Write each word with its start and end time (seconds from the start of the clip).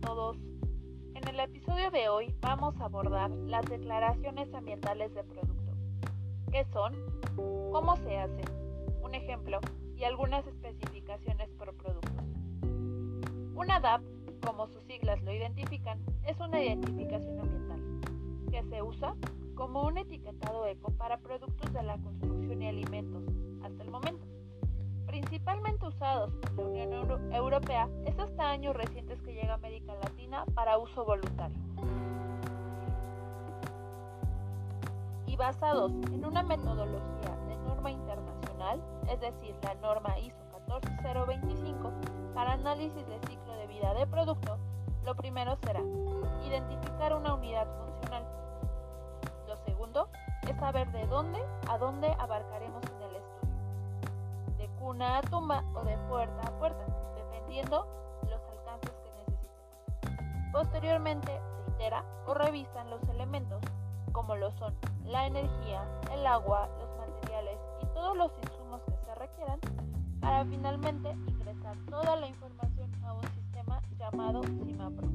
todos. 0.00 0.36
En 1.14 1.28
el 1.28 1.40
episodio 1.40 1.90
de 1.90 2.08
hoy 2.08 2.34
vamos 2.40 2.74
a 2.80 2.86
abordar 2.86 3.30
las 3.30 3.64
declaraciones 3.66 4.52
ambientales 4.54 5.14
de 5.14 5.22
producto. 5.24 5.72
¿Qué 6.50 6.64
son? 6.72 6.94
¿Cómo 7.36 7.96
se 7.96 8.18
hacen? 8.18 8.44
Un 9.02 9.14
ejemplo 9.14 9.60
y 9.96 10.04
algunas 10.04 10.46
especificaciones 10.46 11.48
por 11.50 11.74
producto. 11.74 12.10
Una 13.54 13.80
DAP, 13.80 14.02
como 14.44 14.66
sus 14.66 14.82
siglas 14.84 15.22
lo 15.22 15.32
identifican, 15.32 16.00
es 16.26 16.38
una 16.40 16.62
identificación 16.62 17.38
ambiental 17.38 17.80
que 18.50 18.62
se 18.64 18.82
usa 18.82 19.14
como 19.54 19.82
un 19.82 19.98
etiquetado 19.98 20.66
eco 20.66 20.90
para 20.92 21.18
productos 21.18 21.72
de 21.72 21.82
la 21.82 21.96
construcción 21.98 22.62
y 22.62 22.68
alimentos 22.68 23.22
hasta 23.62 23.82
el 23.82 23.90
momento 23.90 24.26
principalmente 25.14 25.86
usados 25.86 26.32
por 26.56 26.66
la 26.66 26.84
Unión 26.84 27.32
Europea, 27.32 27.88
es 28.04 28.18
hasta 28.18 28.50
años 28.50 28.74
recientes 28.74 29.13
a 29.50 29.54
América 29.54 29.94
Latina 30.02 30.44
para 30.54 30.78
uso 30.78 31.04
voluntario. 31.04 31.58
Y 35.26 35.36
basados 35.36 35.92
en 36.12 36.24
una 36.24 36.42
metodología 36.42 37.36
de 37.48 37.56
norma 37.68 37.90
internacional, 37.90 38.82
es 39.08 39.20
decir, 39.20 39.56
la 39.62 39.74
norma 39.76 40.18
ISO 40.18 40.36
14025, 40.68 41.92
para 42.34 42.52
análisis 42.52 43.06
de 43.06 43.18
ciclo 43.28 43.52
de 43.54 43.66
vida 43.66 43.94
de 43.94 44.06
producto, 44.06 44.58
lo 45.04 45.14
primero 45.14 45.56
será 45.56 45.82
identificar 46.46 47.14
una 47.14 47.34
unidad 47.34 47.66
funcional. 47.78 48.24
Lo 49.46 49.56
segundo 49.56 50.08
es 50.48 50.56
saber 50.56 50.90
de 50.92 51.06
dónde 51.06 51.40
a 51.68 51.78
dónde 51.78 52.08
abarcaremos 52.18 52.82
en 52.84 53.02
el 53.02 53.14
una 54.84 55.22
tumba 55.22 55.64
o 55.74 55.82
de 55.82 55.96
puerta 56.08 56.46
a 56.46 56.58
puerta, 56.58 56.84
dependiendo 57.16 57.86
Posteriormente 60.54 61.32
se 61.32 61.70
itera 61.72 62.04
o 62.28 62.34
revisan 62.34 62.88
los 62.88 63.02
elementos, 63.08 63.60
como 64.12 64.36
lo 64.36 64.52
son 64.52 64.72
la 65.04 65.26
energía, 65.26 65.82
el 66.12 66.24
agua, 66.24 66.68
los 66.78 66.96
materiales 66.96 67.58
y 67.82 67.86
todos 67.86 68.16
los 68.16 68.30
insumos 68.40 68.80
que 68.84 68.96
se 69.04 69.14
requieran, 69.16 69.58
para 70.20 70.44
finalmente 70.44 71.10
ingresar 71.26 71.76
toda 71.90 72.14
la 72.14 72.28
información 72.28 72.88
a 73.04 73.14
un 73.14 73.22
sistema 73.32 73.82
llamado 73.98 74.42
CIMAPRO. 74.44 75.08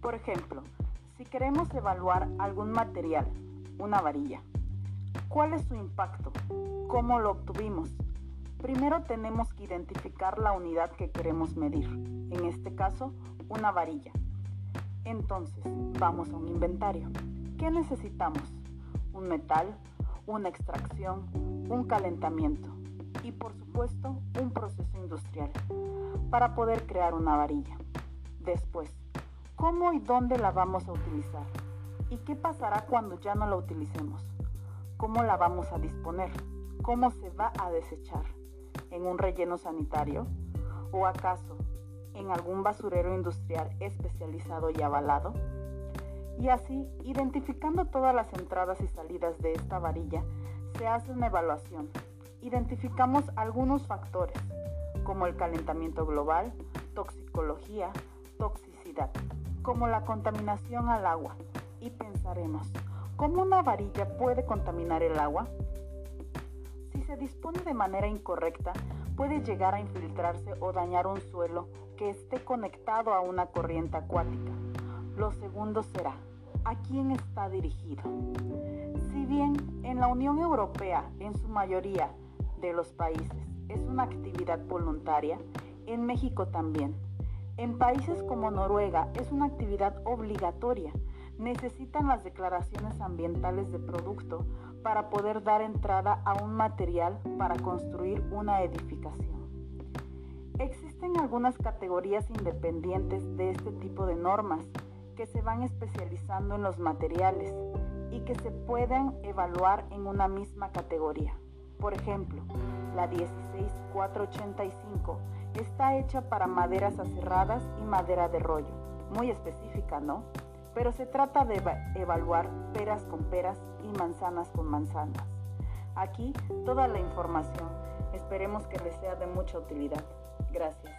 Por 0.00 0.14
ejemplo, 0.14 0.62
si 1.18 1.24
queremos 1.24 1.68
evaluar 1.74 2.28
algún 2.38 2.70
material, 2.70 3.26
una 3.80 4.00
varilla, 4.00 4.40
¿cuál 5.28 5.54
es 5.54 5.66
su 5.66 5.74
impacto? 5.74 6.30
¿Cómo 6.86 7.18
lo 7.18 7.32
obtuvimos? 7.32 7.90
Primero 8.58 9.02
tenemos 9.02 9.52
que 9.52 9.64
identificar 9.64 10.38
la 10.38 10.52
unidad 10.52 10.90
que 10.92 11.10
queremos 11.10 11.56
medir, 11.56 11.86
en 11.86 12.44
este 12.46 12.74
caso 12.74 13.12
una 13.48 13.70
varilla. 13.70 14.12
Entonces, 15.04 15.62
vamos 15.98 16.30
a 16.30 16.36
un 16.36 16.48
inventario. 16.48 17.08
¿Qué 17.58 17.70
necesitamos? 17.70 18.42
Un 19.12 19.28
metal, 19.28 19.76
una 20.26 20.48
extracción, 20.48 21.26
un 21.68 21.84
calentamiento 21.84 22.68
y 23.22 23.32
por 23.32 23.54
supuesto 23.54 24.20
un 24.40 24.50
proceso 24.50 24.96
industrial 24.98 25.50
para 26.30 26.54
poder 26.54 26.86
crear 26.86 27.14
una 27.14 27.36
varilla. 27.36 27.76
Después, 28.40 28.90
¿cómo 29.54 29.92
y 29.92 30.00
dónde 30.00 30.38
la 30.38 30.50
vamos 30.50 30.88
a 30.88 30.92
utilizar? 30.92 31.46
¿Y 32.10 32.18
qué 32.18 32.36
pasará 32.36 32.86
cuando 32.86 33.20
ya 33.20 33.34
no 33.34 33.46
la 33.46 33.56
utilicemos? 33.56 34.24
¿Cómo 34.96 35.22
la 35.22 35.36
vamos 35.36 35.70
a 35.72 35.78
disponer? 35.78 36.30
¿Cómo 36.82 37.10
se 37.10 37.30
va 37.30 37.52
a 37.60 37.70
desechar? 37.70 38.24
¿En 38.90 39.06
un 39.06 39.18
relleno 39.18 39.58
sanitario? 39.58 40.26
¿O 40.92 41.06
acaso 41.06 41.56
en 42.14 42.30
algún 42.30 42.62
basurero 42.62 43.14
industrial 43.14 43.70
especializado 43.80 44.70
y 44.70 44.80
avalado? 44.82 45.34
Y 46.38 46.48
así, 46.48 46.88
identificando 47.04 47.86
todas 47.86 48.14
las 48.14 48.32
entradas 48.34 48.80
y 48.80 48.88
salidas 48.88 49.38
de 49.38 49.52
esta 49.52 49.78
varilla, 49.78 50.22
se 50.78 50.86
hace 50.86 51.10
una 51.10 51.26
evaluación. 51.26 51.88
Identificamos 52.42 53.24
algunos 53.36 53.86
factores, 53.86 54.38
como 55.04 55.26
el 55.26 55.36
calentamiento 55.36 56.04
global, 56.04 56.52
toxicología, 56.94 57.90
toxicidad, 58.38 59.10
como 59.62 59.88
la 59.88 60.04
contaminación 60.04 60.88
al 60.88 61.06
agua, 61.06 61.36
y 61.80 61.90
pensaremos, 61.90 62.70
¿cómo 63.16 63.42
una 63.42 63.62
varilla 63.62 64.16
puede 64.18 64.44
contaminar 64.44 65.02
el 65.02 65.18
agua? 65.18 65.48
Se 67.06 67.16
dispone 67.16 67.60
de 67.60 67.72
manera 67.72 68.08
incorrecta, 68.08 68.72
puede 69.16 69.40
llegar 69.40 69.74
a 69.74 69.80
infiltrarse 69.80 70.54
o 70.60 70.72
dañar 70.72 71.06
un 71.06 71.20
suelo 71.20 71.68
que 71.96 72.10
esté 72.10 72.44
conectado 72.44 73.14
a 73.14 73.20
una 73.20 73.46
corriente 73.46 73.96
acuática. 73.96 74.50
Lo 75.16 75.30
segundo 75.30 75.84
será, 75.84 76.16
¿a 76.64 76.74
quién 76.82 77.12
está 77.12 77.48
dirigido? 77.48 78.02
Si 79.12 79.24
bien 79.24 79.54
en 79.84 80.00
la 80.00 80.08
Unión 80.08 80.40
Europea, 80.40 81.08
en 81.20 81.34
su 81.38 81.48
mayoría 81.48 82.10
de 82.60 82.72
los 82.72 82.92
países, 82.92 83.46
es 83.68 83.80
una 83.80 84.02
actividad 84.02 84.58
voluntaria, 84.66 85.38
en 85.86 86.04
México 86.04 86.48
también. 86.48 86.94
En 87.56 87.78
países 87.78 88.22
como 88.24 88.50
Noruega 88.50 89.08
es 89.14 89.30
una 89.30 89.46
actividad 89.46 90.02
obligatoria. 90.04 90.92
Necesitan 91.38 92.08
las 92.08 92.24
declaraciones 92.24 93.00
ambientales 93.00 93.70
de 93.70 93.78
producto 93.78 94.46
para 94.82 95.10
poder 95.10 95.42
dar 95.42 95.60
entrada 95.60 96.22
a 96.24 96.42
un 96.42 96.54
material 96.54 97.18
para 97.38 97.56
construir 97.56 98.24
una 98.30 98.62
edificación. 98.62 99.36
Existen 100.58 101.20
algunas 101.20 101.58
categorías 101.58 102.30
independientes 102.30 103.36
de 103.36 103.50
este 103.50 103.72
tipo 103.72 104.06
de 104.06 104.16
normas 104.16 104.66
que 105.14 105.26
se 105.26 105.42
van 105.42 105.62
especializando 105.62 106.54
en 106.54 106.62
los 106.62 106.78
materiales 106.78 107.54
y 108.10 108.20
que 108.20 108.34
se 108.36 108.50
pueden 108.50 109.12
evaluar 109.22 109.84
en 109.90 110.06
una 110.06 110.28
misma 110.28 110.72
categoría. 110.72 111.36
Por 111.78 111.92
ejemplo, 111.92 112.40
la 112.94 113.06
16485 113.06 115.18
está 115.60 115.98
hecha 115.98 116.22
para 116.28 116.46
maderas 116.46 116.98
aserradas 116.98 117.62
y 117.80 117.84
madera 117.84 118.28
de 118.28 118.38
rollo, 118.38 118.74
muy 119.14 119.30
específica, 119.30 120.00
¿no? 120.00 120.24
Pero 120.76 120.92
se 120.92 121.06
trata 121.06 121.46
de 121.46 121.58
evaluar 121.94 122.50
peras 122.74 123.02
con 123.06 123.24
peras 123.30 123.58
y 123.82 123.88
manzanas 123.96 124.50
con 124.50 124.66
manzanas. 124.66 125.26
Aquí 125.94 126.34
toda 126.66 126.86
la 126.86 127.00
información. 127.00 127.70
Esperemos 128.12 128.66
que 128.66 128.78
les 128.80 128.94
sea 128.96 129.14
de 129.14 129.26
mucha 129.26 129.58
utilidad. 129.58 130.04
Gracias. 130.52 130.94